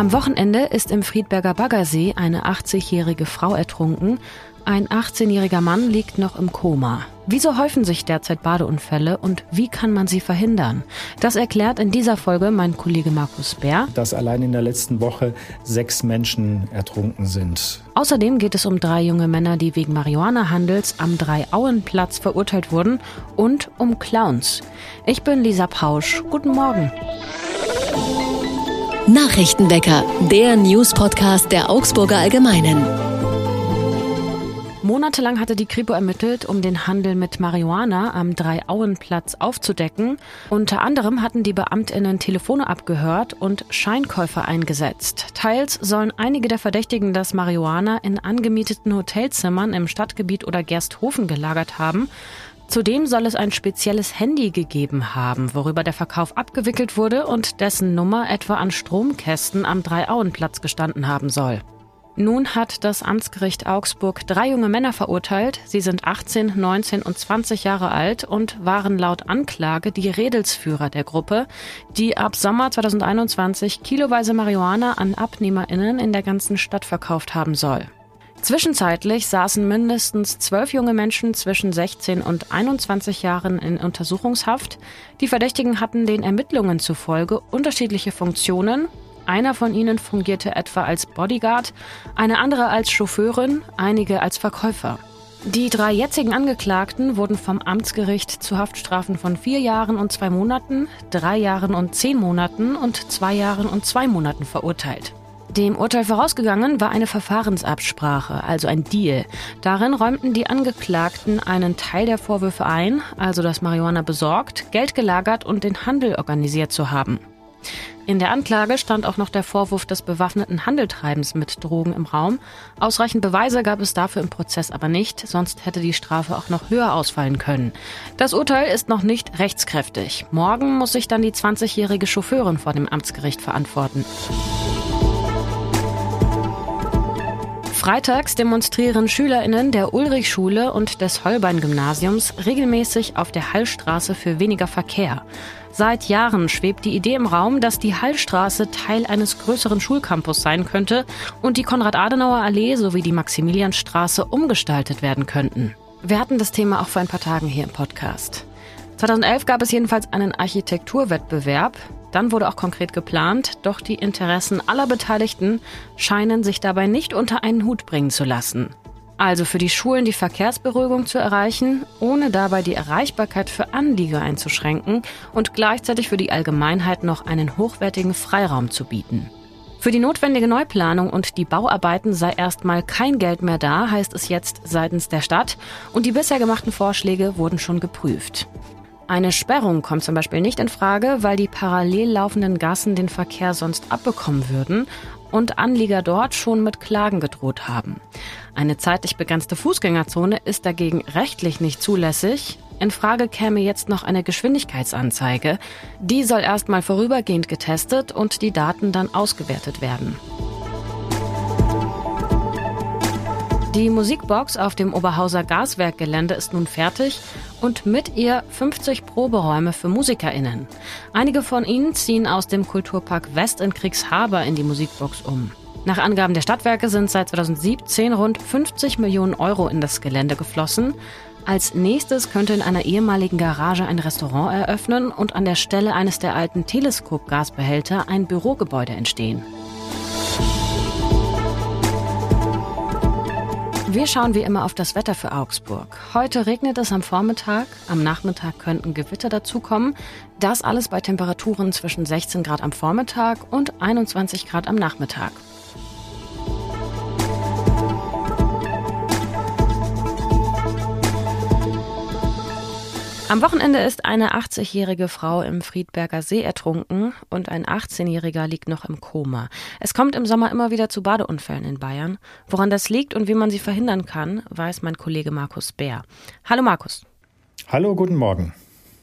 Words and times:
Am 0.00 0.14
Wochenende 0.14 0.60
ist 0.60 0.90
im 0.90 1.02
Friedberger 1.02 1.52
Baggersee 1.52 2.14
eine 2.16 2.46
80-jährige 2.46 3.26
Frau 3.26 3.54
ertrunken. 3.54 4.18
Ein 4.64 4.88
18-jähriger 4.88 5.60
Mann 5.60 5.90
liegt 5.90 6.16
noch 6.16 6.38
im 6.38 6.52
Koma. 6.52 7.02
Wieso 7.26 7.58
häufen 7.58 7.84
sich 7.84 8.06
derzeit 8.06 8.42
Badeunfälle 8.42 9.18
und 9.18 9.44
wie 9.50 9.68
kann 9.68 9.92
man 9.92 10.06
sie 10.06 10.20
verhindern? 10.20 10.84
Das 11.20 11.36
erklärt 11.36 11.78
in 11.78 11.90
dieser 11.90 12.16
Folge 12.16 12.50
mein 12.50 12.78
Kollege 12.78 13.10
Markus 13.10 13.54
Bär. 13.56 13.88
Dass 13.92 14.14
allein 14.14 14.40
in 14.40 14.52
der 14.52 14.62
letzten 14.62 15.02
Woche 15.02 15.34
sechs 15.64 16.02
Menschen 16.02 16.66
ertrunken 16.72 17.26
sind. 17.26 17.82
Außerdem 17.94 18.38
geht 18.38 18.54
es 18.54 18.64
um 18.64 18.80
drei 18.80 19.02
junge 19.02 19.28
Männer, 19.28 19.58
die 19.58 19.76
wegen 19.76 19.92
Marihuana-Handels 19.92 20.94
am 20.96 21.18
Drei-Auen-Platz 21.18 22.20
verurteilt 22.20 22.72
wurden 22.72 23.00
und 23.36 23.70
um 23.76 23.98
Clowns. 23.98 24.62
Ich 25.04 25.24
bin 25.24 25.44
Lisa 25.44 25.66
Pausch. 25.66 26.22
Guten 26.30 26.52
Morgen. 26.52 26.90
Nachrichtenwecker, 29.12 30.04
der 30.30 30.54
News-Podcast 30.54 31.50
der 31.50 31.68
Augsburger 31.68 32.18
Allgemeinen. 32.18 32.80
Monatelang 34.84 35.40
hatte 35.40 35.56
die 35.56 35.66
Kripo 35.66 35.92
ermittelt, 35.92 36.44
um 36.44 36.62
den 36.62 36.86
Handel 36.86 37.16
mit 37.16 37.40
Marihuana 37.40 38.14
am 38.14 38.36
Dreiauenplatz 38.36 39.34
aufzudecken. 39.40 40.18
Unter 40.48 40.82
anderem 40.82 41.22
hatten 41.22 41.42
die 41.42 41.52
Beamtinnen 41.52 42.20
Telefone 42.20 42.68
abgehört 42.68 43.32
und 43.32 43.64
Scheinkäufer 43.70 44.46
eingesetzt. 44.46 45.26
Teils 45.34 45.74
sollen 45.82 46.12
einige 46.16 46.46
der 46.46 46.60
Verdächtigen 46.60 47.12
das 47.12 47.34
Marihuana 47.34 47.98
in 48.04 48.20
angemieteten 48.20 48.94
Hotelzimmern 48.94 49.72
im 49.72 49.88
Stadtgebiet 49.88 50.46
oder 50.46 50.62
Gersthofen 50.62 51.26
gelagert 51.26 51.80
haben. 51.80 52.08
Zudem 52.70 53.06
soll 53.06 53.26
es 53.26 53.34
ein 53.34 53.50
spezielles 53.50 54.20
Handy 54.20 54.52
gegeben 54.52 55.16
haben, 55.16 55.54
worüber 55.54 55.82
der 55.82 55.92
Verkauf 55.92 56.36
abgewickelt 56.36 56.96
wurde 56.96 57.26
und 57.26 57.60
dessen 57.60 57.96
Nummer 57.96 58.30
etwa 58.30 58.54
an 58.54 58.70
Stromkästen 58.70 59.66
am 59.66 59.82
Dreiauenplatz 59.82 60.60
gestanden 60.60 61.08
haben 61.08 61.30
soll. 61.30 61.62
Nun 62.14 62.54
hat 62.54 62.84
das 62.84 63.02
Amtsgericht 63.02 63.66
Augsburg 63.66 64.24
drei 64.24 64.50
junge 64.50 64.68
Männer 64.68 64.92
verurteilt. 64.92 65.58
Sie 65.64 65.80
sind 65.80 66.04
18, 66.04 66.52
19 66.54 67.02
und 67.02 67.18
20 67.18 67.64
Jahre 67.64 67.90
alt 67.90 68.22
und 68.22 68.64
waren 68.64 68.98
laut 68.98 69.28
Anklage 69.28 69.90
die 69.90 70.08
Redelsführer 70.08 70.90
der 70.90 71.02
Gruppe, 71.02 71.48
die 71.96 72.18
ab 72.18 72.36
Sommer 72.36 72.70
2021 72.70 73.82
kiloweise 73.82 74.32
Marihuana 74.32 74.92
an 74.92 75.16
AbnehmerInnen 75.16 75.98
in 75.98 76.12
der 76.12 76.22
ganzen 76.22 76.56
Stadt 76.56 76.84
verkauft 76.84 77.34
haben 77.34 77.56
soll. 77.56 77.86
Zwischenzeitlich 78.42 79.26
saßen 79.26 79.66
mindestens 79.68 80.38
zwölf 80.38 80.72
junge 80.72 80.94
Menschen 80.94 81.34
zwischen 81.34 81.72
16 81.72 82.22
und 82.22 82.52
21 82.52 83.22
Jahren 83.22 83.58
in 83.58 83.76
Untersuchungshaft. 83.76 84.78
Die 85.20 85.28
Verdächtigen 85.28 85.80
hatten 85.80 86.06
den 86.06 86.22
Ermittlungen 86.22 86.78
zufolge 86.78 87.40
unterschiedliche 87.50 88.12
Funktionen. 88.12 88.88
Einer 89.26 89.54
von 89.54 89.74
ihnen 89.74 89.98
fungierte 89.98 90.56
etwa 90.56 90.84
als 90.84 91.06
Bodyguard, 91.06 91.74
eine 92.14 92.38
andere 92.38 92.68
als 92.68 92.90
Chauffeurin, 92.90 93.62
einige 93.76 94.22
als 94.22 94.38
Verkäufer. 94.38 94.98
Die 95.44 95.70
drei 95.70 95.92
jetzigen 95.92 96.32
Angeklagten 96.32 97.16
wurden 97.16 97.36
vom 97.36 97.60
Amtsgericht 97.62 98.30
zu 98.42 98.58
Haftstrafen 98.58 99.16
von 99.16 99.36
vier 99.36 99.58
Jahren 99.60 99.96
und 99.96 100.12
zwei 100.12 100.30
Monaten, 100.30 100.88
drei 101.10 101.36
Jahren 101.36 101.74
und 101.74 101.94
zehn 101.94 102.18
Monaten 102.18 102.74
und 102.74 103.10
zwei 103.10 103.34
Jahren 103.34 103.66
und 103.66 103.86
zwei 103.86 104.06
Monaten 104.06 104.44
verurteilt. 104.44 105.14
Dem 105.56 105.74
Urteil 105.74 106.04
vorausgegangen 106.04 106.80
war 106.80 106.90
eine 106.90 107.08
Verfahrensabsprache, 107.08 108.44
also 108.44 108.68
ein 108.68 108.84
Deal. 108.84 109.24
Darin 109.62 109.94
räumten 109.94 110.32
die 110.32 110.46
Angeklagten 110.46 111.40
einen 111.40 111.76
Teil 111.76 112.06
der 112.06 112.18
Vorwürfe 112.18 112.66
ein, 112.66 113.02
also 113.16 113.42
das 113.42 113.60
Marihuana 113.60 114.02
besorgt, 114.02 114.70
Geld 114.70 114.94
gelagert 114.94 115.44
und 115.44 115.64
den 115.64 115.86
Handel 115.86 116.14
organisiert 116.14 116.70
zu 116.70 116.92
haben. 116.92 117.18
In 118.06 118.18
der 118.18 118.30
Anklage 118.30 118.78
stand 118.78 119.06
auch 119.06 119.16
noch 119.16 119.28
der 119.28 119.42
Vorwurf 119.42 119.86
des 119.86 120.02
bewaffneten 120.02 120.66
Handeltreibens 120.66 121.34
mit 121.34 121.62
Drogen 121.62 121.92
im 121.94 122.06
Raum. 122.06 122.38
Ausreichend 122.78 123.20
Beweise 123.20 123.62
gab 123.62 123.80
es 123.80 123.92
dafür 123.92 124.22
im 124.22 124.30
Prozess 124.30 124.70
aber 124.70 124.88
nicht, 124.88 125.26
sonst 125.26 125.66
hätte 125.66 125.80
die 125.80 125.92
Strafe 125.92 126.36
auch 126.36 126.48
noch 126.48 126.70
höher 126.70 126.94
ausfallen 126.94 127.38
können. 127.38 127.72
Das 128.16 128.34
Urteil 128.34 128.72
ist 128.72 128.88
noch 128.88 129.02
nicht 129.02 129.38
rechtskräftig. 129.40 130.26
Morgen 130.30 130.78
muss 130.78 130.92
sich 130.92 131.08
dann 131.08 131.22
die 131.22 131.32
20-jährige 131.32 132.06
Chauffeurin 132.06 132.58
vor 132.58 132.72
dem 132.72 132.88
Amtsgericht 132.88 133.40
verantworten. 133.40 134.04
Freitags 137.80 138.34
demonstrieren 138.34 139.08
SchülerInnen 139.08 139.72
der 139.72 139.94
Ulrichschule 139.94 140.74
und 140.74 141.00
des 141.00 141.24
Holbein-Gymnasiums 141.24 142.34
regelmäßig 142.44 143.16
auf 143.16 143.32
der 143.32 143.54
Hallstraße 143.54 144.14
für 144.14 144.38
weniger 144.38 144.66
Verkehr. 144.66 145.22
Seit 145.72 146.04
Jahren 146.04 146.50
schwebt 146.50 146.84
die 146.84 146.94
Idee 146.94 147.14
im 147.14 147.24
Raum, 147.24 147.62
dass 147.62 147.78
die 147.78 147.94
Hallstraße 147.94 148.70
Teil 148.70 149.06
eines 149.06 149.38
größeren 149.38 149.80
Schulcampus 149.80 150.42
sein 150.42 150.66
könnte 150.66 151.06
und 151.40 151.56
die 151.56 151.62
Konrad-Adenauer-Allee 151.62 152.76
sowie 152.76 153.00
die 153.00 153.12
Maximilianstraße 153.12 154.26
umgestaltet 154.26 155.00
werden 155.00 155.24
könnten. 155.24 155.74
Wir 156.02 156.20
hatten 156.20 156.36
das 156.36 156.52
Thema 156.52 156.82
auch 156.82 156.88
vor 156.88 157.00
ein 157.00 157.08
paar 157.08 157.18
Tagen 157.18 157.46
hier 157.46 157.64
im 157.64 157.70
Podcast. 157.70 158.44
2011 158.98 159.46
gab 159.46 159.62
es 159.62 159.72
jedenfalls 159.72 160.12
einen 160.12 160.32
Architekturwettbewerb. 160.34 161.78
Dann 162.12 162.32
wurde 162.32 162.48
auch 162.48 162.56
konkret 162.56 162.92
geplant, 162.92 163.58
doch 163.62 163.80
die 163.80 163.94
Interessen 163.94 164.66
aller 164.68 164.86
Beteiligten 164.86 165.60
scheinen 165.96 166.42
sich 166.42 166.60
dabei 166.60 166.86
nicht 166.86 167.14
unter 167.14 167.44
einen 167.44 167.64
Hut 167.64 167.86
bringen 167.86 168.10
zu 168.10 168.24
lassen. 168.24 168.70
Also 169.20 169.44
für 169.44 169.58
die 169.58 169.68
Schulen 169.68 170.06
die 170.06 170.14
Verkehrsberuhigung 170.14 171.04
zu 171.04 171.18
erreichen, 171.18 171.84
ohne 172.00 172.30
dabei 172.30 172.62
die 172.62 172.74
Erreichbarkeit 172.74 173.50
für 173.50 173.74
Anlieger 173.74 174.22
einzuschränken 174.22 175.02
und 175.34 175.52
gleichzeitig 175.52 176.08
für 176.08 176.16
die 176.16 176.32
Allgemeinheit 176.32 177.04
noch 177.04 177.26
einen 177.26 177.58
hochwertigen 177.58 178.14
Freiraum 178.14 178.70
zu 178.70 178.86
bieten. 178.86 179.28
Für 179.78 179.90
die 179.90 179.98
notwendige 179.98 180.48
Neuplanung 180.48 181.10
und 181.10 181.36
die 181.36 181.44
Bauarbeiten 181.44 182.14
sei 182.14 182.32
erstmal 182.32 182.82
kein 182.82 183.18
Geld 183.18 183.42
mehr 183.42 183.58
da, 183.58 183.90
heißt 183.90 184.14
es 184.14 184.28
jetzt 184.28 184.62
seitens 184.64 185.08
der 185.08 185.20
Stadt, 185.20 185.58
und 185.92 186.06
die 186.06 186.12
bisher 186.12 186.38
gemachten 186.38 186.72
Vorschläge 186.72 187.36
wurden 187.36 187.58
schon 187.58 187.78
geprüft. 187.80 188.48
Eine 189.10 189.32
Sperrung 189.32 189.82
kommt 189.82 190.04
zum 190.04 190.14
Beispiel 190.14 190.40
nicht 190.40 190.60
in 190.60 190.68
Frage, 190.68 191.16
weil 191.22 191.34
die 191.36 191.48
parallel 191.48 192.12
laufenden 192.12 192.60
Gassen 192.60 192.94
den 192.94 193.08
Verkehr 193.08 193.54
sonst 193.54 193.86
abbekommen 193.90 194.48
würden 194.48 194.86
und 195.32 195.58
Anlieger 195.58 196.00
dort 196.00 196.32
schon 196.32 196.62
mit 196.62 196.78
Klagen 196.78 197.18
gedroht 197.18 197.66
haben. 197.66 198.00
Eine 198.54 198.76
zeitlich 198.76 199.16
begrenzte 199.16 199.56
Fußgängerzone 199.56 200.36
ist 200.44 200.64
dagegen 200.64 201.02
rechtlich 201.12 201.60
nicht 201.60 201.82
zulässig. 201.82 202.60
In 202.78 202.92
Frage 202.92 203.26
käme 203.26 203.58
jetzt 203.58 203.88
noch 203.88 204.04
eine 204.04 204.22
Geschwindigkeitsanzeige. 204.22 205.58
Die 205.98 206.22
soll 206.22 206.42
erstmal 206.42 206.80
vorübergehend 206.80 207.48
getestet 207.48 208.12
und 208.12 208.42
die 208.42 208.52
Daten 208.52 208.92
dann 208.92 209.12
ausgewertet 209.12 209.80
werden. 209.80 210.14
Die 213.74 213.90
Musikbox 213.90 214.56
auf 214.56 214.74
dem 214.74 214.94
Oberhauser 214.94 215.42
Gaswerkgelände 215.42 216.34
ist 216.34 216.52
nun 216.52 216.66
fertig 216.68 217.20
und 217.60 217.86
mit 217.86 218.16
ihr 218.16 218.42
50 218.50 219.06
Proberäume 219.06 219.72
für 219.72 219.88
MusikerInnen. 219.88 220.66
Einige 221.12 221.42
von 221.42 221.64
ihnen 221.64 221.94
ziehen 221.94 222.26
aus 222.26 222.46
dem 222.46 222.66
Kulturpark 222.66 223.34
West 223.34 223.60
in 223.60 223.74
Kriegshaber 223.74 224.44
in 224.44 224.54
die 224.54 224.62
Musikbox 224.62 225.22
um. 225.22 225.50
Nach 225.84 225.98
Angaben 225.98 226.34
der 226.34 226.42
Stadtwerke 226.42 226.88
sind 226.88 227.10
seit 227.10 227.30
2017 227.30 228.12
rund 228.12 228.40
50 228.40 228.98
Millionen 228.98 229.34
Euro 229.34 229.68
in 229.68 229.80
das 229.80 230.00
Gelände 230.00 230.36
geflossen. 230.36 230.94
Als 231.46 231.74
nächstes 231.74 232.30
könnte 232.30 232.52
in 232.52 232.60
einer 232.60 232.84
ehemaligen 232.84 233.38
Garage 233.38 233.86
ein 233.86 233.98
Restaurant 233.98 234.52
eröffnen 234.52 235.10
und 235.10 235.34
an 235.34 235.46
der 235.46 235.54
Stelle 235.54 235.94
eines 235.94 236.18
der 236.18 236.34
alten 236.34 236.66
Teleskopgasbehälter 236.66 238.08
ein 238.08 238.26
Bürogebäude 238.26 238.92
entstehen. 238.92 239.42
Wir 243.92 244.06
schauen 244.06 244.36
wie 244.36 244.42
immer 244.42 244.64
auf 244.64 244.72
das 244.72 244.94
Wetter 244.94 245.16
für 245.16 245.32
Augsburg. 245.32 245.98
Heute 246.14 246.46
regnet 246.46 246.78
es 246.78 246.92
am 246.92 247.02
Vormittag, 247.02 247.66
am 247.88 248.04
Nachmittag 248.04 248.60
könnten 248.60 248.94
Gewitter 248.94 249.28
dazukommen. 249.28 249.96
Das 250.38 250.62
alles 250.62 250.86
bei 250.86 251.00
Temperaturen 251.00 251.72
zwischen 251.72 252.06
16 252.06 252.44
Grad 252.44 252.62
am 252.62 252.70
Vormittag 252.70 253.52
und 253.52 253.82
21 253.82 254.46
Grad 254.46 254.68
am 254.68 254.76
Nachmittag. 254.76 255.32
Am 263.30 263.42
Wochenende 263.42 263.78
ist 263.78 264.06
eine 264.06 264.34
80-jährige 264.34 265.06
Frau 265.06 265.40
im 265.42 265.60
Friedberger 265.62 266.20
See 266.20 266.42
ertrunken 266.42 267.12
und 267.28 267.48
ein 267.48 267.64
18-jähriger 267.64 268.48
liegt 268.48 268.68
noch 268.68 268.86
im 268.86 269.00
Koma. 269.00 269.48
Es 269.78 269.94
kommt 269.94 270.16
im 270.16 270.26
Sommer 270.26 270.50
immer 270.50 270.72
wieder 270.72 270.88
zu 270.88 271.00
Badeunfällen 271.00 271.64
in 271.64 271.78
Bayern. 271.78 272.18
Woran 272.48 272.70
das 272.70 272.88
liegt 272.88 273.14
und 273.14 273.28
wie 273.28 273.34
man 273.34 273.48
sie 273.48 273.60
verhindern 273.60 274.04
kann, 274.04 274.42
weiß 274.50 274.82
mein 274.82 274.96
Kollege 274.96 275.30
Markus 275.30 275.70
Bär. 275.70 276.02
Hallo 276.44 276.62
Markus. 276.62 277.06
Hallo, 277.68 277.94
guten 277.94 278.16
Morgen. 278.16 278.52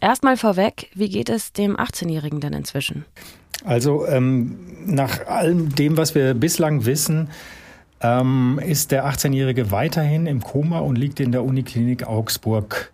Erstmal 0.02 0.36
vorweg, 0.36 0.90
wie 0.94 1.08
geht 1.08 1.30
es 1.30 1.54
dem 1.54 1.78
18-Jährigen 1.78 2.42
denn 2.42 2.52
inzwischen? 2.52 3.06
Also 3.64 4.06
ähm, 4.08 4.58
nach 4.86 5.26
allem 5.28 5.74
dem, 5.74 5.96
was 5.96 6.16
wir 6.16 6.34
bislang 6.34 6.86
wissen, 6.86 7.30
ähm, 8.02 8.60
ist 8.62 8.92
der 8.92 9.06
18-Jährige 9.06 9.72
weiterhin 9.72 10.28
im 10.28 10.42
Koma 10.42 10.80
und 10.80 10.98
liegt 10.98 11.22
in 11.22 11.32
der 11.32 11.46
Uniklinik 11.46 12.06
Augsburg 12.06 12.92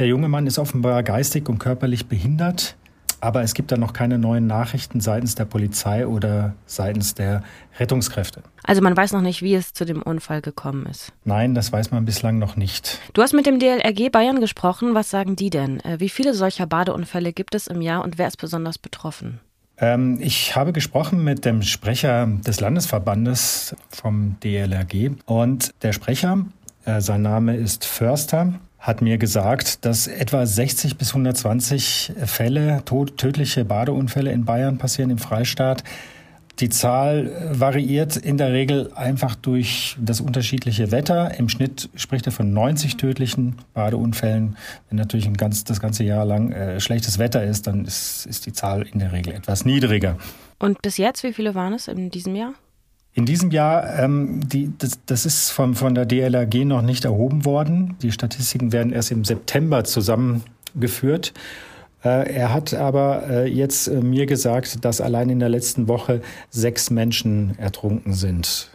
der 0.00 0.08
junge 0.08 0.28
Mann 0.28 0.46
ist 0.46 0.58
offenbar 0.58 1.02
geistig 1.02 1.48
und 1.48 1.58
körperlich 1.58 2.06
behindert. 2.06 2.76
aber 3.22 3.42
es 3.42 3.52
gibt 3.52 3.70
da 3.70 3.76
noch 3.76 3.92
keine 3.92 4.18
neuen 4.18 4.46
Nachrichten 4.46 5.00
seitens 5.00 5.34
der 5.34 5.44
Polizei 5.44 6.06
oder 6.06 6.54
seitens 6.64 7.14
der 7.14 7.42
Rettungskräfte. 7.78 8.42
Also 8.64 8.80
man 8.80 8.96
weiß 8.96 9.12
noch 9.12 9.20
nicht, 9.20 9.42
wie 9.42 9.54
es 9.54 9.74
zu 9.74 9.84
dem 9.84 10.00
Unfall 10.00 10.40
gekommen 10.40 10.86
ist. 10.86 11.12
Nein, 11.24 11.54
das 11.54 11.70
weiß 11.70 11.90
man 11.90 12.06
bislang 12.06 12.38
noch 12.38 12.56
nicht. 12.56 12.98
Du 13.12 13.20
hast 13.20 13.34
mit 13.34 13.44
dem 13.44 13.58
DLRG 13.58 14.10
Bayern 14.10 14.40
gesprochen. 14.40 14.94
Was 14.94 15.10
sagen 15.10 15.36
die 15.36 15.50
denn? 15.50 15.80
Äh, 15.80 16.00
wie 16.00 16.08
viele 16.08 16.32
solcher 16.32 16.66
Badeunfälle 16.66 17.34
gibt 17.34 17.54
es 17.54 17.66
im 17.66 17.82
Jahr 17.82 18.02
und 18.02 18.16
wer 18.16 18.26
ist 18.26 18.38
besonders 18.38 18.78
betroffen? 18.78 19.40
Ähm, 19.76 20.18
ich 20.22 20.56
habe 20.56 20.72
gesprochen 20.72 21.22
mit 21.22 21.44
dem 21.44 21.60
Sprecher 21.60 22.26
des 22.26 22.60
Landesverbandes 22.60 23.76
vom 23.90 24.36
DLRG 24.40 25.10
und 25.26 25.74
der 25.82 25.92
Sprecher, 25.92 26.46
äh, 26.86 27.02
sein 27.02 27.20
Name 27.20 27.56
ist 27.56 27.84
Förster, 27.84 28.54
hat 28.80 29.02
mir 29.02 29.18
gesagt, 29.18 29.84
dass 29.84 30.06
etwa 30.06 30.44
60 30.44 30.96
bis 30.96 31.10
120 31.10 32.12
Fälle, 32.24 32.82
tödliche 32.84 33.64
Badeunfälle 33.64 34.32
in 34.32 34.46
Bayern 34.46 34.78
passieren 34.78 35.10
im 35.10 35.18
Freistaat. 35.18 35.84
Die 36.60 36.68
Zahl 36.68 37.30
variiert 37.52 38.16
in 38.16 38.36
der 38.36 38.52
Regel 38.52 38.90
einfach 38.94 39.34
durch 39.34 39.96
das 39.98 40.20
unterschiedliche 40.20 40.90
Wetter. 40.90 41.38
Im 41.38 41.48
Schnitt 41.48 41.88
spricht 41.94 42.26
er 42.26 42.32
von 42.32 42.52
90 42.52 42.96
tödlichen 42.96 43.56
Badeunfällen. 43.72 44.56
Wenn 44.88 44.98
natürlich 44.98 45.26
ein 45.26 45.36
ganz, 45.36 45.64
das 45.64 45.80
ganze 45.80 46.04
Jahr 46.04 46.24
lang 46.24 46.52
äh, 46.52 46.80
schlechtes 46.80 47.18
Wetter 47.18 47.44
ist, 47.44 47.66
dann 47.66 47.84
ist, 47.84 48.26
ist 48.26 48.44
die 48.44 48.52
Zahl 48.52 48.82
in 48.82 48.98
der 48.98 49.12
Regel 49.12 49.32
etwas 49.34 49.64
niedriger. 49.64 50.16
Und 50.58 50.82
bis 50.82 50.98
jetzt, 50.98 51.22
wie 51.22 51.32
viele 51.32 51.54
waren 51.54 51.72
es 51.72 51.88
in 51.88 52.10
diesem 52.10 52.34
Jahr? 52.34 52.52
In 53.12 53.26
diesem 53.26 53.50
Jahr, 53.50 53.98
ähm, 53.98 54.40
die, 54.48 54.72
das, 54.78 55.00
das 55.06 55.26
ist 55.26 55.50
von, 55.50 55.74
von 55.74 55.94
der 55.94 56.06
DLRG 56.06 56.64
noch 56.64 56.82
nicht 56.82 57.04
erhoben 57.04 57.44
worden. 57.44 57.96
Die 58.02 58.12
Statistiken 58.12 58.72
werden 58.72 58.92
erst 58.92 59.10
im 59.10 59.24
September 59.24 59.82
zusammengeführt. 59.84 61.32
Äh, 62.04 62.32
er 62.32 62.54
hat 62.54 62.72
aber 62.72 63.28
äh, 63.28 63.46
jetzt 63.46 63.88
äh, 63.88 64.00
mir 64.00 64.26
gesagt, 64.26 64.84
dass 64.84 65.00
allein 65.00 65.28
in 65.28 65.40
der 65.40 65.48
letzten 65.48 65.88
Woche 65.88 66.22
sechs 66.50 66.90
Menschen 66.90 67.58
ertrunken 67.58 68.14
sind. 68.14 68.70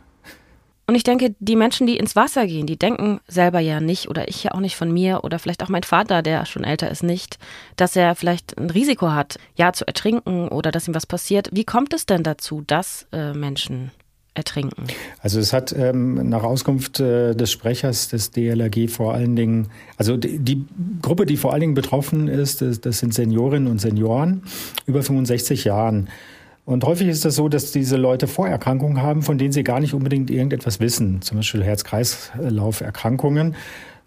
Und 0.88 0.93
ich 0.93 1.03
denke, 1.03 1.33
die 1.39 1.55
Menschen, 1.55 1.88
die 1.88 1.97
ins 1.97 2.15
Wasser 2.15 2.45
gehen, 2.45 2.67
die 2.67 2.77
denken 2.77 3.19
selber 3.27 3.59
ja 3.59 3.79
nicht, 3.79 4.07
oder 4.07 4.27
ich 4.27 4.43
ja 4.43 4.51
auch 4.51 4.59
nicht 4.59 4.75
von 4.75 4.91
mir, 4.91 5.23
oder 5.23 5.39
vielleicht 5.39 5.63
auch 5.63 5.69
mein 5.69 5.81
Vater, 5.81 6.21
der 6.21 6.45
schon 6.45 6.63
älter 6.63 6.91
ist, 6.91 7.01
nicht, 7.01 7.39
dass 7.75 7.95
er 7.95 8.13
vielleicht 8.13 8.55
ein 8.59 8.69
Risiko 8.69 9.09
hat, 9.11 9.39
ja, 9.55 9.73
zu 9.73 9.88
ertrinken 9.88 10.47
oder 10.49 10.71
dass 10.71 10.88
ihm 10.88 10.93
was 10.93 11.07
passiert. 11.07 11.49
Wie 11.51 11.63
kommt 11.63 11.93
es 11.93 12.05
denn 12.05 12.21
dazu, 12.21 12.61
dass 12.67 13.07
äh, 13.11 13.33
Menschen 13.33 13.89
ertrinken? 14.35 14.85
Also 15.19 15.39
es 15.39 15.53
hat 15.53 15.73
ähm, 15.77 16.29
nach 16.29 16.43
Auskunft 16.43 16.99
äh, 16.99 17.33
des 17.33 17.51
Sprechers 17.51 18.09
des 18.09 18.31
DLRG 18.31 18.89
vor 18.89 19.13
allen 19.13 19.35
Dingen, 19.35 19.69
also 19.97 20.17
die, 20.17 20.37
die, 20.39 20.65
Gruppe, 21.01 21.25
die 21.25 21.37
vor 21.37 21.51
allen 21.51 21.61
Dingen 21.61 21.73
betroffen 21.73 22.27
ist, 22.27 22.61
das, 22.61 22.81
das 22.81 22.99
sind 22.99 23.13
Seniorinnen 23.13 23.71
und 23.71 23.79
Senioren 23.81 24.43
über 24.85 25.01
65 25.01 25.63
Jahren. 25.63 26.09
Und 26.65 26.83
häufig 26.83 27.07
ist 27.07 27.25
das 27.25 27.35
so, 27.35 27.47
dass 27.47 27.71
diese 27.71 27.95
Leute 27.95 28.27
Vorerkrankungen 28.27 29.01
haben, 29.01 29.21
von 29.21 29.37
denen 29.37 29.51
sie 29.51 29.63
gar 29.63 29.79
nicht 29.79 29.93
unbedingt 29.93 30.31
irgendetwas 30.31 30.79
wissen, 30.79 31.21
zum 31.21 31.38
Beispiel 31.38 31.63
Herz-Kreislauf-Erkrankungen. 31.63 33.55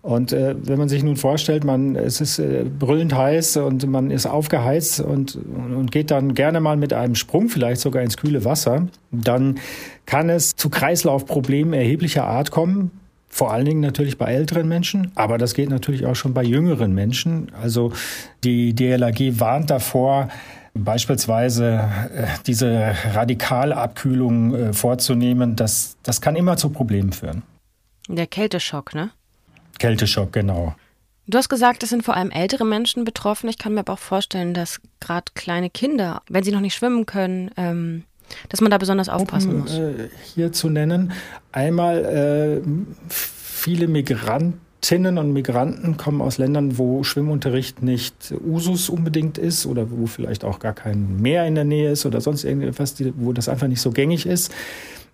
Und 0.01 0.33
äh, 0.33 0.55
wenn 0.63 0.79
man 0.79 0.89
sich 0.89 1.03
nun 1.03 1.17
vorstellt, 1.17 1.65
man 1.65 1.97
es 1.97 2.21
ist 2.21 2.39
äh, 2.39 2.65
brüllend 2.65 3.15
heiß 3.15 3.57
und 3.59 3.87
man 3.89 4.11
ist 4.11 4.27
aufgeheizt 4.27 5.01
und, 5.01 5.37
und 5.37 5.91
geht 5.91 6.11
dann 6.11 6.35
gerne 6.35 6.61
mal 6.61 6.77
mit 6.77 6.93
einem 6.93 7.17
Sprung 7.17 7.49
vielleicht 7.49 7.81
sogar 7.81 8.03
ins 8.03 8.17
kühle 8.17 8.45
Wasser, 8.45 8.87
dann 9.11 9.59
kann 10.07 10.31
es 10.31 10.55
zu 10.55 10.71
Kreislaufproblemen 10.71 11.75
erheblicher 11.75 12.25
Art 12.25 12.51
kommen. 12.51 12.93
Vor 13.29 13.53
allen 13.53 13.67
Dingen 13.67 13.81
natürlich 13.81 14.17
bei 14.19 14.33
älteren 14.33 14.69
Menschen, 14.69 15.13
aber 15.15 15.37
das 15.37 15.53
geht 15.53 15.69
natürlich 15.69 16.07
auch 16.07 16.17
schon 16.17 16.33
bei 16.33 16.45
jüngeren 16.45 16.95
Menschen. 16.95 17.53
Also 17.61 17.93
die 18.45 18.75
DLAG 18.75 19.39
warnt 19.39 19.69
davor, 19.69 20.29
beispielsweise 20.75 21.89
äh, 22.15 22.27
diese 22.47 22.95
Radikalabkühlung 23.13 24.55
äh, 24.55 24.73
vorzunehmen. 24.73 25.57
Das, 25.57 25.97
das 26.03 26.21
kann 26.21 26.37
immer 26.37 26.57
zu 26.57 26.71
Problemen 26.71 27.13
führen. 27.13 27.43
Der 28.09 28.27
Kälteschock, 28.27 28.95
ne? 28.95 29.11
Kälteschock, 29.79 30.33
genau. 30.33 30.75
Du 31.27 31.37
hast 31.37 31.51
gesagt, 31.51 31.83
es 31.83 31.91
sind 31.91 32.05
vor 32.05 32.17
allem 32.17 32.31
ältere 32.31 32.65
Menschen 32.65 33.05
betroffen. 33.05 33.51
Ich 33.51 33.59
kann 33.59 33.75
mir 33.75 33.81
aber 33.81 33.93
auch 33.93 33.99
vorstellen, 33.99 34.55
dass 34.55 34.81
gerade 34.99 35.27
kleine 35.35 35.69
Kinder, 35.69 36.23
wenn 36.29 36.43
sie 36.43 36.53
noch 36.53 36.61
nicht 36.61 36.75
schwimmen 36.75 37.05
können, 37.05 37.51
ähm, 37.59 38.05
dass 38.49 38.63
man 38.63 38.71
da 38.71 38.79
besonders 38.79 39.11
aufpassen 39.11 39.53
um, 39.53 39.61
muss. 39.61 39.75
Äh, 39.75 40.09
hier 40.35 40.53
zu 40.53 40.71
nennen, 40.71 41.13
einmal 41.53 42.63
äh, 42.63 42.67
viele 43.11 43.89
Migrantinnen 43.89 45.19
und 45.19 45.35
Migranten 45.35 45.99
kommen 45.99 46.23
aus 46.23 46.39
Ländern, 46.39 46.79
wo 46.79 47.03
Schwimmunterricht 47.03 47.83
nicht 47.83 48.33
Usus 48.47 48.89
unbedingt 48.89 49.37
ist 49.37 49.67
oder 49.67 49.91
wo 49.91 50.07
vielleicht 50.07 50.45
auch 50.45 50.61
gar 50.61 50.73
kein 50.73 51.21
Meer 51.21 51.47
in 51.47 51.55
der 51.55 51.65
Nähe 51.65 51.91
ist 51.91 52.07
oder 52.07 52.23
sonst 52.23 52.45
irgendetwas, 52.45 52.95
wo 53.17 53.35
das 53.35 53.51
einfach 53.51 53.69
nicht 53.69 53.83
so 53.83 53.91
gängig 53.91 54.25
ist. 54.25 54.51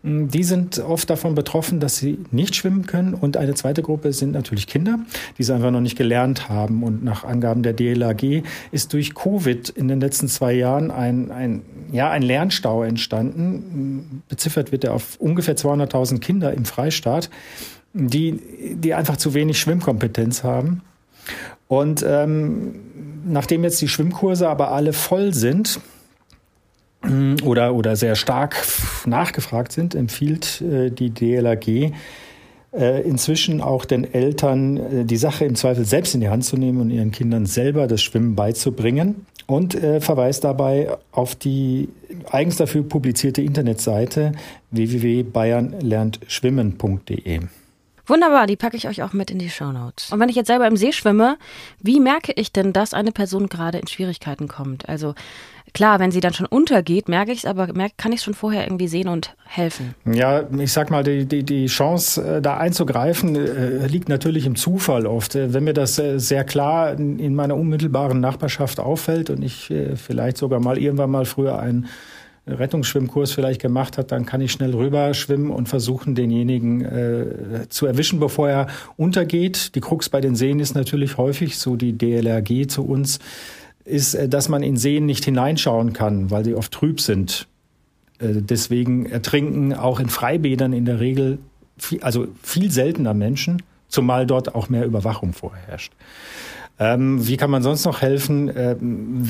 Mm, 0.04 0.28
die 0.28 0.44
sind 0.44 0.78
oft 0.78 1.08
davon 1.10 1.34
betroffen, 1.34 1.80
dass 1.80 1.96
sie 1.96 2.18
nicht 2.30 2.54
schwimmen 2.54 2.86
können. 2.86 3.14
Und 3.14 3.36
eine 3.36 3.54
zweite 3.54 3.82
Gruppe 3.82 4.12
sind 4.12 4.32
natürlich 4.32 4.66
Kinder, 4.66 4.98
die 5.36 5.42
es 5.42 5.50
einfach 5.50 5.70
noch 5.70 5.80
nicht 5.80 5.96
gelernt 5.96 6.48
haben. 6.48 6.82
Und 6.84 7.02
nach 7.02 7.24
Angaben 7.24 7.62
der 7.62 7.72
DLAG 7.72 8.44
ist 8.70 8.92
durch 8.92 9.14
Covid 9.14 9.70
in 9.70 9.88
den 9.88 10.00
letzten 10.00 10.28
zwei 10.28 10.52
Jahren 10.52 10.90
ein, 10.90 11.30
ein, 11.30 11.62
ja, 11.90 12.10
ein 12.10 12.22
Lernstau 12.22 12.84
entstanden. 12.84 14.22
Beziffert 14.28 14.70
wird 14.70 14.84
er 14.84 14.92
auf 14.92 15.16
ungefähr 15.18 15.56
200.000 15.56 16.20
Kinder 16.20 16.52
im 16.52 16.66
Freistaat, 16.66 17.30
die, 17.94 18.40
die 18.74 18.92
einfach 18.92 19.16
zu 19.16 19.32
wenig 19.32 19.58
Schwimmkompetenz 19.58 20.44
haben. 20.44 20.82
Und 21.66 22.04
ähm, 22.06 22.74
nachdem 23.24 23.64
jetzt 23.64 23.80
die 23.80 23.88
Schwimmkurse 23.88 24.48
aber 24.48 24.72
alle 24.72 24.92
voll 24.92 25.32
sind, 25.32 25.80
oder, 27.44 27.74
oder 27.74 27.96
sehr 27.96 28.14
stark 28.14 28.56
nachgefragt 29.06 29.72
sind, 29.72 29.94
empfiehlt 29.94 30.60
äh, 30.60 30.90
die 30.90 31.08
DLAG 31.10 31.68
äh, 31.68 31.92
inzwischen 33.02 33.60
auch 33.60 33.84
den 33.84 34.12
Eltern 34.12 34.76
äh, 34.76 35.04
die 35.04 35.16
Sache 35.16 35.44
im 35.44 35.54
Zweifel 35.54 35.84
selbst 35.84 36.12
in 36.14 36.20
die 36.20 36.28
Hand 36.28 36.44
zu 36.44 36.56
nehmen 36.56 36.80
und 36.80 36.90
ihren 36.90 37.12
Kindern 37.12 37.46
selber 37.46 37.86
das 37.86 38.02
Schwimmen 38.02 38.34
beizubringen 38.34 39.26
und 39.46 39.74
verweist 39.74 40.44
dabei 40.44 40.96
auf 41.12 41.34
die 41.34 41.90
eigens 42.30 42.56
dafür 42.56 42.82
publizierte 42.82 43.42
Internetseite 43.42 44.32
www.bayernlerntschwimmen.de. 44.70 47.40
Wunderbar, 48.06 48.46
die 48.46 48.56
packe 48.56 48.76
ich 48.76 48.86
euch 48.86 49.02
auch 49.02 49.14
mit 49.14 49.30
in 49.30 49.38
die 49.38 49.48
Show 49.48 49.72
Notes. 49.72 50.12
Und 50.12 50.20
wenn 50.20 50.28
ich 50.28 50.36
jetzt 50.36 50.48
selber 50.48 50.66
im 50.66 50.76
See 50.76 50.92
schwimme, 50.92 51.38
wie 51.80 52.00
merke 52.00 52.32
ich 52.36 52.52
denn, 52.52 52.74
dass 52.74 52.92
eine 52.92 53.12
Person 53.12 53.48
gerade 53.48 53.78
in 53.78 53.86
Schwierigkeiten 53.86 54.46
kommt? 54.46 54.88
Also 54.88 55.14
klar, 55.74 55.98
wenn 55.98 56.10
sie 56.10 56.20
dann 56.20 56.32
schon 56.32 56.46
untergeht, 56.46 57.08
merke 57.08 57.32
ich 57.32 57.38
es, 57.40 57.44
aber 57.44 57.72
merke, 57.74 57.94
kann 57.98 58.12
ich 58.12 58.18
es 58.20 58.24
schon 58.24 58.34
vorher 58.34 58.64
irgendwie 58.64 58.88
sehen 58.88 59.08
und 59.08 59.36
helfen? 59.44 59.94
Ja, 60.10 60.44
ich 60.58 60.72
sag 60.72 60.90
mal, 60.90 61.04
die, 61.04 61.26
die, 61.26 61.42
die 61.42 61.66
Chance, 61.66 62.36
äh, 62.36 62.40
da 62.40 62.56
einzugreifen, 62.56 63.36
äh, 63.36 63.86
liegt 63.86 64.08
natürlich 64.08 64.46
im 64.46 64.56
Zufall 64.56 65.06
oft. 65.06 65.34
Äh, 65.34 65.52
wenn 65.52 65.64
mir 65.64 65.74
das 65.74 65.96
sehr 65.96 66.44
klar 66.44 66.98
in 66.98 67.34
meiner 67.34 67.56
unmittelbaren 67.56 68.20
Nachbarschaft 68.20 68.80
auffällt 68.80 69.30
und 69.30 69.42
ich 69.42 69.72
vielleicht 69.96 70.36
sogar 70.36 70.60
mal 70.60 70.78
irgendwann 70.78 71.10
mal 71.10 71.24
früher 71.24 71.58
einen 71.58 71.88
Rettungsschwimmkurs 72.46 73.32
vielleicht 73.32 73.60
gemacht 73.60 73.96
hat, 73.96 74.12
dann 74.12 74.26
kann 74.26 74.40
ich 74.40 74.52
schnell 74.52 74.74
rüber 74.74 75.14
schwimmen 75.14 75.50
und 75.50 75.68
versuchen, 75.68 76.14
denjenigen 76.14 76.84
äh, 76.84 77.68
zu 77.68 77.86
erwischen, 77.86 78.20
bevor 78.20 78.48
er 78.48 78.66
untergeht. 78.96 79.74
Die 79.74 79.80
Krux 79.80 80.08
bei 80.08 80.20
den 80.20 80.36
Seen 80.36 80.60
ist 80.60 80.74
natürlich 80.74 81.16
häufig, 81.16 81.58
so 81.58 81.76
die 81.76 81.96
DLRG 81.96 82.66
zu 82.68 82.84
uns, 82.84 83.18
ist, 83.84 84.14
äh, 84.14 84.28
dass 84.28 84.48
man 84.48 84.62
in 84.62 84.76
Seen 84.76 85.06
nicht 85.06 85.24
hineinschauen 85.24 85.92
kann, 85.92 86.30
weil 86.30 86.44
sie 86.44 86.54
oft 86.54 86.72
trüb 86.72 87.00
sind. 87.00 87.46
Äh, 88.18 88.34
deswegen 88.40 89.06
ertrinken 89.06 89.74
auch 89.74 90.00
in 90.00 90.08
Freibädern 90.08 90.72
in 90.72 90.84
der 90.84 91.00
Regel, 91.00 91.38
viel, 91.76 92.02
also 92.02 92.26
viel 92.42 92.70
seltener 92.70 93.14
Menschen, 93.14 93.62
zumal 93.88 94.26
dort 94.26 94.54
auch 94.54 94.68
mehr 94.68 94.86
Überwachung 94.86 95.32
vorherrscht. 95.32 95.92
Ähm, 96.78 97.26
wie 97.26 97.36
kann 97.36 97.50
man 97.50 97.62
sonst 97.62 97.84
noch 97.84 98.02
helfen? 98.02 98.50
Ähm, 98.54 99.28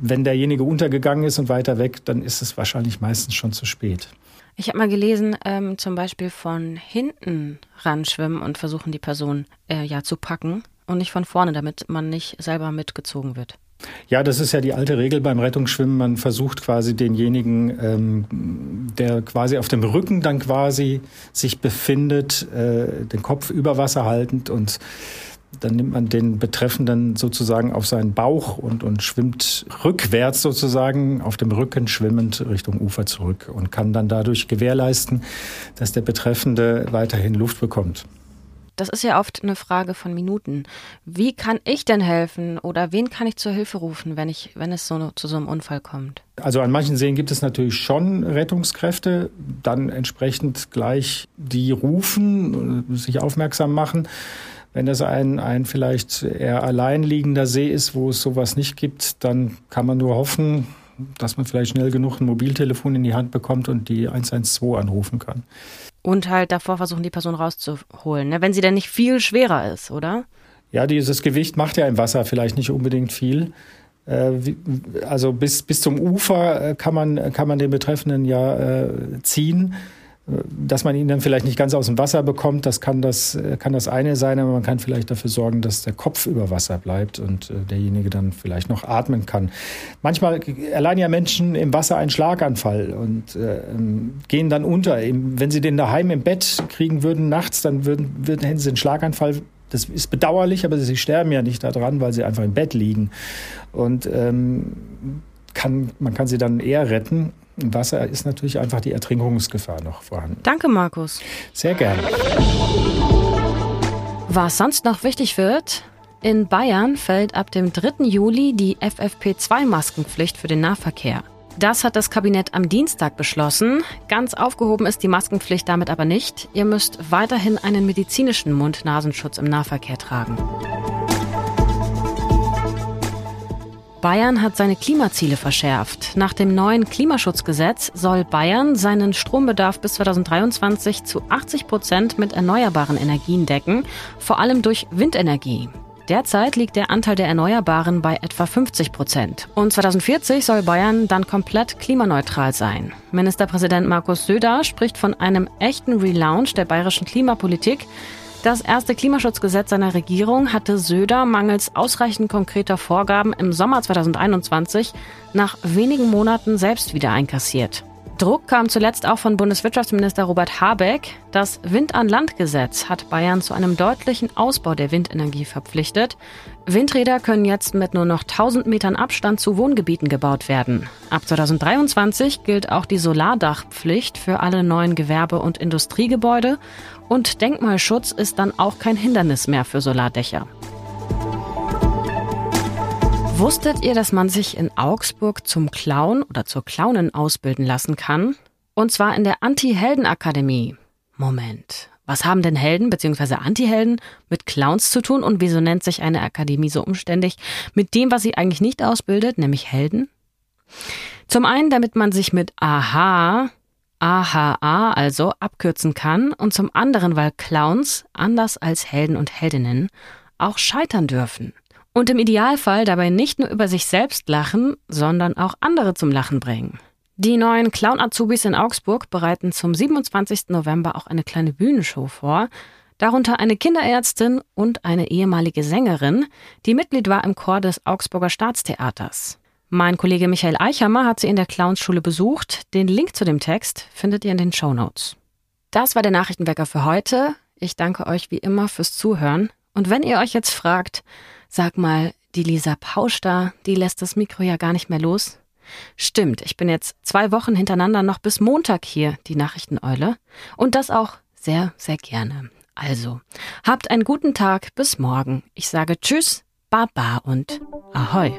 wenn 0.00 0.24
derjenige 0.24 0.64
untergegangen 0.64 1.24
ist 1.24 1.38
und 1.38 1.48
weiter 1.48 1.78
weg, 1.78 2.04
dann 2.04 2.22
ist 2.22 2.42
es 2.42 2.56
wahrscheinlich 2.56 3.00
meistens 3.00 3.34
schon 3.34 3.52
zu 3.52 3.66
spät. 3.66 4.08
Ich 4.56 4.68
habe 4.68 4.78
mal 4.78 4.88
gelesen, 4.88 5.36
ähm, 5.44 5.76
zum 5.78 5.94
Beispiel 5.94 6.30
von 6.30 6.76
hinten 6.76 7.58
ranschwimmen 7.82 8.40
und 8.40 8.58
versuchen, 8.58 8.90
die 8.90 8.98
Person 8.98 9.44
äh, 9.68 9.84
ja 9.84 10.02
zu 10.02 10.16
packen 10.16 10.62
und 10.86 10.98
nicht 10.98 11.12
von 11.12 11.24
vorne, 11.24 11.52
damit 11.52 11.84
man 11.88 12.08
nicht 12.08 12.42
selber 12.42 12.72
mitgezogen 12.72 13.36
wird. 13.36 13.58
Ja, 14.08 14.22
das 14.22 14.40
ist 14.40 14.52
ja 14.52 14.60
die 14.60 14.72
alte 14.72 14.98
Regel 14.98 15.20
beim 15.20 15.38
Rettungsschwimmen. 15.38 15.96
Man 15.96 16.16
versucht 16.16 16.62
quasi 16.62 16.94
denjenigen, 16.94 17.78
ähm, 17.80 18.24
der 18.96 19.22
quasi 19.22 19.58
auf 19.58 19.68
dem 19.68 19.82
Rücken 19.82 20.20
dann 20.20 20.38
quasi 20.38 21.00
sich 21.32 21.60
befindet, 21.60 22.46
äh, 22.52 23.04
den 23.04 23.22
Kopf 23.22 23.50
über 23.50 23.76
Wasser 23.76 24.04
haltend 24.04 24.48
und 24.48 24.78
dann 25.60 25.76
nimmt 25.76 25.92
man 25.92 26.08
den 26.08 26.38
Betreffenden 26.38 27.16
sozusagen 27.16 27.72
auf 27.72 27.86
seinen 27.86 28.12
Bauch 28.12 28.58
und, 28.58 28.82
und 28.82 29.02
schwimmt 29.02 29.66
rückwärts 29.84 30.42
sozusagen 30.42 31.22
auf 31.22 31.36
dem 31.36 31.50
Rücken 31.50 31.88
schwimmend 31.88 32.44
Richtung 32.48 32.80
Ufer 32.80 33.06
zurück 33.06 33.50
und 33.52 33.72
kann 33.72 33.92
dann 33.92 34.08
dadurch 34.08 34.48
gewährleisten, 34.48 35.22
dass 35.76 35.92
der 35.92 36.02
Betreffende 36.02 36.86
weiterhin 36.90 37.34
Luft 37.34 37.60
bekommt. 37.60 38.04
Das 38.76 38.88
ist 38.88 39.02
ja 39.02 39.18
oft 39.18 39.42
eine 39.42 39.56
Frage 39.56 39.94
von 39.94 40.14
Minuten. 40.14 40.64
Wie 41.04 41.32
kann 41.32 41.58
ich 41.64 41.84
denn 41.84 42.00
helfen 42.00 42.58
oder 42.58 42.92
wen 42.92 43.10
kann 43.10 43.26
ich 43.26 43.36
zur 43.36 43.52
Hilfe 43.52 43.78
rufen, 43.78 44.16
wenn 44.16 44.28
ich, 44.28 44.50
wenn 44.54 44.70
es 44.72 44.86
so 44.86 45.10
zu 45.14 45.26
so 45.28 45.36
einem 45.36 45.48
Unfall 45.48 45.80
kommt? 45.80 46.22
Also 46.36 46.60
an 46.60 46.70
manchen 46.70 46.96
Seen 46.96 47.14
gibt 47.14 47.30
es 47.30 47.42
natürlich 47.42 47.76
schon 47.76 48.24
Rettungskräfte, 48.24 49.30
dann 49.62 49.88
entsprechend 49.88 50.70
gleich 50.70 51.28
die 51.36 51.72
rufen, 51.72 52.84
sich 52.94 53.20
aufmerksam 53.20 53.72
machen. 53.72 54.06
Wenn 54.74 54.84
das 54.84 55.00
ein, 55.00 55.40
ein 55.40 55.64
vielleicht 55.64 56.22
eher 56.22 56.62
alleinliegender 56.62 57.46
See 57.46 57.68
ist, 57.68 57.94
wo 57.94 58.10
es 58.10 58.20
sowas 58.20 58.56
nicht 58.56 58.76
gibt, 58.76 59.24
dann 59.24 59.56
kann 59.70 59.86
man 59.86 59.96
nur 59.96 60.14
hoffen, 60.14 60.66
dass 61.16 61.38
man 61.38 61.46
vielleicht 61.46 61.70
schnell 61.70 61.90
genug 61.90 62.20
ein 62.20 62.26
Mobiltelefon 62.26 62.94
in 62.94 63.02
die 63.02 63.14
Hand 63.14 63.30
bekommt 63.30 63.70
und 63.70 63.88
die 63.88 64.08
112 64.08 64.76
anrufen 64.78 65.18
kann. 65.18 65.44
Und 66.06 66.28
halt 66.28 66.52
davor 66.52 66.76
versuchen, 66.76 67.02
die 67.02 67.10
Person 67.10 67.34
rauszuholen, 67.34 68.28
ne? 68.28 68.40
wenn 68.40 68.52
sie 68.52 68.60
denn 68.60 68.74
nicht 68.74 68.88
viel 68.88 69.18
schwerer 69.18 69.72
ist, 69.72 69.90
oder? 69.90 70.24
Ja, 70.70 70.86
dieses 70.86 71.20
Gewicht 71.20 71.56
macht 71.56 71.76
ja 71.78 71.88
im 71.88 71.98
Wasser 71.98 72.24
vielleicht 72.24 72.56
nicht 72.56 72.70
unbedingt 72.70 73.12
viel. 73.12 73.52
Äh, 74.06 74.54
also 75.04 75.32
bis, 75.32 75.62
bis 75.62 75.80
zum 75.80 75.98
Ufer 75.98 76.70
äh, 76.70 76.74
kann 76.76 76.94
man, 76.94 77.32
kann 77.32 77.48
man 77.48 77.58
den 77.58 77.70
Betreffenden 77.70 78.24
ja 78.24 78.56
äh, 78.56 78.88
ziehen. 79.24 79.74
Dass 80.26 80.82
man 80.82 80.96
ihn 80.96 81.06
dann 81.06 81.20
vielleicht 81.20 81.44
nicht 81.44 81.56
ganz 81.56 81.72
aus 81.72 81.86
dem 81.86 81.98
Wasser 81.98 82.24
bekommt, 82.24 82.66
das 82.66 82.80
kann 82.80 83.00
das, 83.00 83.38
kann 83.60 83.72
das 83.72 83.86
eine 83.86 84.16
sein, 84.16 84.40
aber 84.40 84.50
man 84.50 84.64
kann 84.64 84.80
vielleicht 84.80 85.08
dafür 85.08 85.30
sorgen, 85.30 85.60
dass 85.60 85.82
der 85.82 85.92
Kopf 85.92 86.26
über 86.26 86.50
Wasser 86.50 86.78
bleibt 86.78 87.20
und 87.20 87.52
derjenige 87.70 88.10
dann 88.10 88.32
vielleicht 88.32 88.68
noch 88.68 88.82
atmen 88.82 89.24
kann. 89.24 89.52
Manchmal 90.02 90.40
erleiden 90.72 90.98
ja 90.98 91.08
Menschen 91.08 91.54
im 91.54 91.72
Wasser 91.72 91.96
einen 91.96 92.10
Schlaganfall 92.10 92.90
und 92.90 93.36
äh, 93.36 93.60
gehen 94.26 94.50
dann 94.50 94.64
unter. 94.64 94.98
Wenn 94.98 95.52
sie 95.52 95.60
den 95.60 95.76
daheim 95.76 96.10
im 96.10 96.22
Bett 96.22 96.64
kriegen 96.70 97.04
würden 97.04 97.28
nachts, 97.28 97.62
dann 97.62 97.84
würden, 97.84 98.16
würden, 98.18 98.44
hätten 98.44 98.58
sie 98.58 98.70
einen 98.70 98.76
Schlaganfall 98.76 99.42
das 99.70 99.86
ist 99.86 100.08
bedauerlich, 100.08 100.64
aber 100.64 100.78
sie 100.78 100.96
sterben 100.96 101.32
ja 101.32 101.42
nicht 101.42 101.64
daran, 101.64 102.00
weil 102.00 102.12
sie 102.12 102.24
einfach 102.24 102.44
im 102.44 102.54
Bett 102.54 102.74
liegen. 102.74 103.10
Und 103.72 104.06
ähm, 104.06 104.72
kann, 105.54 105.90
man 105.98 106.14
kann 106.14 106.26
sie 106.26 106.38
dann 106.38 106.60
eher 106.60 106.88
retten. 106.90 107.32
Im 107.56 107.72
Wasser 107.72 108.06
ist 108.06 108.26
natürlich 108.26 108.58
einfach 108.58 108.80
die 108.80 108.92
Ertrinkungsgefahr 108.92 109.82
noch 109.82 110.02
vorhanden. 110.02 110.38
Danke, 110.42 110.68
Markus. 110.68 111.20
Sehr 111.52 111.74
gerne. 111.74 112.02
Was 114.28 114.58
sonst 114.58 114.84
noch 114.84 115.02
wichtig 115.02 115.38
wird, 115.38 115.84
in 116.20 116.48
Bayern 116.48 116.96
fällt 116.96 117.34
ab 117.34 117.50
dem 117.50 117.72
3. 117.72 118.04
Juli 118.04 118.52
die 118.54 118.76
FFP2-Maskenpflicht 118.76 120.36
für 120.36 120.48
den 120.48 120.60
Nahverkehr. 120.60 121.22
Das 121.58 121.84
hat 121.84 121.96
das 121.96 122.10
Kabinett 122.10 122.52
am 122.52 122.68
Dienstag 122.68 123.16
beschlossen. 123.16 123.82
Ganz 124.08 124.34
aufgehoben 124.34 124.84
ist 124.84 125.02
die 125.02 125.08
Maskenpflicht 125.08 125.66
damit 125.66 125.88
aber 125.88 126.04
nicht. 126.04 126.50
Ihr 126.52 126.66
müsst 126.66 127.10
weiterhin 127.10 127.56
einen 127.56 127.86
medizinischen 127.86 128.52
Mund-Nasenschutz 128.52 129.38
im 129.38 129.46
Nahverkehr 129.46 129.96
tragen. 129.96 130.36
Bayern 134.00 134.42
hat 134.42 134.56
seine 134.56 134.76
Klimaziele 134.76 135.36
verschärft. 135.36 136.16
Nach 136.16 136.32
dem 136.32 136.54
neuen 136.54 136.84
Klimaschutzgesetz 136.84 137.90
soll 137.94 138.24
Bayern 138.24 138.76
seinen 138.76 139.12
Strombedarf 139.12 139.80
bis 139.80 139.94
2023 139.94 141.04
zu 141.04 141.22
80 141.28 141.66
Prozent 141.66 142.18
mit 142.18 142.32
erneuerbaren 142.32 142.96
Energien 142.96 143.46
decken, 143.46 143.84
vor 144.18 144.38
allem 144.38 144.62
durch 144.62 144.86
Windenergie. 144.90 145.68
Derzeit 146.08 146.54
liegt 146.54 146.76
der 146.76 146.90
Anteil 146.90 147.16
der 147.16 147.26
Erneuerbaren 147.26 148.00
bei 148.00 148.18
etwa 148.22 148.46
50 148.46 148.92
Prozent. 148.92 149.48
Und 149.56 149.72
2040 149.72 150.44
soll 150.44 150.62
Bayern 150.62 151.08
dann 151.08 151.26
komplett 151.26 151.80
klimaneutral 151.80 152.52
sein. 152.52 152.92
Ministerpräsident 153.10 153.88
Markus 153.88 154.26
Söder 154.26 154.62
spricht 154.62 154.98
von 154.98 155.14
einem 155.14 155.48
echten 155.58 155.94
Relaunch 155.94 156.54
der 156.54 156.64
bayerischen 156.64 157.06
Klimapolitik. 157.06 157.86
Das 158.46 158.60
erste 158.60 158.94
Klimaschutzgesetz 158.94 159.70
seiner 159.70 159.92
Regierung 159.94 160.52
hatte 160.52 160.78
Söder 160.78 161.24
mangels 161.24 161.74
ausreichend 161.74 162.30
konkreter 162.30 162.76
Vorgaben 162.76 163.32
im 163.32 163.52
Sommer 163.52 163.82
2021 163.82 164.92
nach 165.32 165.58
wenigen 165.64 166.08
Monaten 166.08 166.56
selbst 166.56 166.94
wieder 166.94 167.10
einkassiert. 167.10 167.82
Druck 168.18 168.46
kam 168.46 168.70
zuletzt 168.70 169.06
auch 169.06 169.18
von 169.18 169.36
Bundeswirtschaftsminister 169.36 170.24
Robert 170.24 170.60
Habeck. 170.60 171.16
Das 171.32 171.60
Wind-an-Land-Gesetz 171.64 172.88
hat 172.88 173.10
Bayern 173.10 173.42
zu 173.42 173.52
einem 173.52 173.76
deutlichen 173.76 174.34
Ausbau 174.36 174.74
der 174.74 174.90
Windenergie 174.90 175.44
verpflichtet. 175.44 176.16
Windräder 176.64 177.20
können 177.20 177.44
jetzt 177.44 177.74
mit 177.74 177.92
nur 177.92 178.06
noch 178.06 178.22
1000 178.22 178.66
Metern 178.66 178.96
Abstand 178.96 179.38
zu 179.38 179.58
Wohngebieten 179.58 180.08
gebaut 180.08 180.48
werden. 180.48 180.88
Ab 181.10 181.28
2023 181.28 182.42
gilt 182.42 182.72
auch 182.72 182.86
die 182.86 182.96
Solardachpflicht 182.96 184.16
für 184.16 184.40
alle 184.40 184.62
neuen 184.62 184.94
Gewerbe- 184.94 185.40
und 185.40 185.58
Industriegebäude 185.58 186.58
und 187.08 187.40
Denkmalschutz 187.40 188.12
ist 188.12 188.38
dann 188.38 188.58
auch 188.58 188.78
kein 188.78 188.96
Hindernis 188.96 189.48
mehr 189.48 189.64
für 189.64 189.80
Solardächer. 189.80 190.46
Wusstet 193.38 193.84
ihr, 193.84 193.94
dass 193.94 194.12
man 194.12 194.30
sich 194.30 194.56
in 194.56 194.70
Augsburg 194.78 195.46
zum 195.46 195.70
Clown 195.70 196.22
oder 196.22 196.46
zur 196.46 196.64
Clownin 196.64 197.12
ausbilden 197.12 197.66
lassen 197.66 197.96
kann? 197.96 198.34
Und 198.72 198.92
zwar 198.92 199.14
in 199.14 199.24
der 199.24 199.42
Anti-Helden-Akademie. 199.42 200.76
Moment. 201.16 201.90
Was 202.06 202.24
haben 202.24 202.40
denn 202.40 202.56
Helden 202.56 202.88
bzw. 202.88 203.34
Anti-Helden 203.34 204.00
mit 204.30 204.46
Clowns 204.46 204.90
zu 204.90 205.02
tun 205.02 205.22
und 205.22 205.40
wieso 205.40 205.60
nennt 205.60 205.82
sich 205.82 206.02
eine 206.02 206.22
Akademie 206.22 206.70
so 206.70 206.82
umständlich 206.82 207.36
mit 207.74 207.94
dem, 207.94 208.10
was 208.10 208.22
sie 208.22 208.36
eigentlich 208.36 208.60
nicht 208.60 208.82
ausbildet, 208.82 209.38
nämlich 209.38 209.70
Helden? 209.70 210.08
Zum 211.28 211.44
einen, 211.44 211.68
damit 211.68 211.96
man 211.96 212.12
sich 212.12 212.32
mit 212.32 212.52
AHA, 212.56 213.50
AHA 213.98 214.92
also 214.92 215.32
abkürzen 215.40 215.94
kann 215.94 216.32
und 216.32 216.52
zum 216.52 216.70
anderen, 216.74 217.16
weil 217.16 217.32
Clowns, 217.36 218.04
anders 218.12 218.58
als 218.58 218.90
Helden 218.90 219.16
und 219.16 219.40
Heldinnen, 219.40 219.88
auch 220.38 220.58
scheitern 220.58 221.06
dürfen 221.06 221.54
und 221.96 222.10
im 222.10 222.18
Idealfall 222.18 222.84
dabei 222.84 223.08
nicht 223.08 223.38
nur 223.38 223.48
über 223.48 223.68
sich 223.68 223.86
selbst 223.86 224.28
lachen, 224.28 224.76
sondern 224.86 225.34
auch 225.38 225.54
andere 225.60 225.94
zum 225.94 226.10
Lachen 226.10 226.40
bringen. 226.40 226.78
Die 227.16 227.38
neuen 227.38 227.70
Clown-Azubis 227.70 228.44
in 228.44 228.54
Augsburg 228.54 229.08
bereiten 229.08 229.50
zum 229.50 229.74
27. 229.74 230.50
November 230.50 230.94
auch 230.96 231.06
eine 231.06 231.24
kleine 231.24 231.54
Bühnenshow 231.54 232.06
vor, 232.06 232.50
darunter 232.98 233.40
eine 233.40 233.56
Kinderärztin 233.56 234.42
und 234.54 234.84
eine 234.84 235.10
ehemalige 235.10 235.62
Sängerin, 235.62 236.26
die 236.66 236.74
Mitglied 236.74 237.08
war 237.08 237.24
im 237.24 237.34
Chor 237.34 237.62
des 237.62 237.86
Augsburger 237.86 238.28
Staatstheaters. 238.28 239.38
Mein 239.68 239.96
Kollege 239.96 240.28
Michael 240.28 240.56
Eichhammer 240.58 241.04
hat 241.06 241.20
sie 241.20 241.28
in 241.28 241.36
der 241.36 241.46
Clownsschule 241.46 242.00
besucht. 242.00 242.72
Den 242.74 242.88
Link 242.88 243.16
zu 243.16 243.24
dem 243.24 243.40
Text 243.40 243.86
findet 243.92 244.24
ihr 244.24 244.32
in 244.32 244.38
den 244.38 244.52
Show 244.52 244.72
Notes. 244.72 245.16
Das 245.70 245.94
war 245.94 246.02
der 246.02 246.12
Nachrichtenwecker 246.12 246.66
für 246.66 246.84
heute. 246.84 247.34
Ich 247.56 247.76
danke 247.76 248.06
euch 248.06 248.30
wie 248.30 248.38
immer 248.38 248.68
fürs 248.68 248.96
Zuhören. 248.96 249.50
Und 249.74 249.90
wenn 249.90 250.02
ihr 250.02 250.18
euch 250.18 250.32
jetzt 250.32 250.50
fragt, 250.50 251.02
Sag 251.48 251.78
mal, 251.78 252.12
die 252.34 252.42
Lisa 252.42 252.76
Pausch 252.78 253.20
da, 253.20 253.52
die 253.64 253.74
lässt 253.74 254.02
das 254.02 254.16
Mikro 254.16 254.42
ja 254.42 254.56
gar 254.56 254.72
nicht 254.72 254.90
mehr 254.90 254.98
los. 254.98 255.38
Stimmt, 255.96 256.42
ich 256.42 256.56
bin 256.56 256.68
jetzt 256.68 256.96
zwei 257.02 257.32
Wochen 257.32 257.56
hintereinander 257.56 258.02
noch 258.02 258.18
bis 258.18 258.40
Montag 258.40 258.84
hier, 258.84 259.16
die 259.26 259.36
Nachrichteneule. 259.36 260.16
Und 260.56 260.74
das 260.74 260.90
auch 260.90 261.14
sehr, 261.34 261.72
sehr 261.76 261.96
gerne. 261.96 262.50
Also, 262.74 263.20
habt 263.64 263.90
einen 263.90 264.04
guten 264.04 264.34
Tag, 264.34 264.74
bis 264.74 264.98
morgen. 264.98 265.42
Ich 265.54 265.68
sage 265.68 265.98
Tschüss, 265.98 266.44
Baba 266.68 267.18
und 267.24 267.60
Ahoi. 267.94 268.38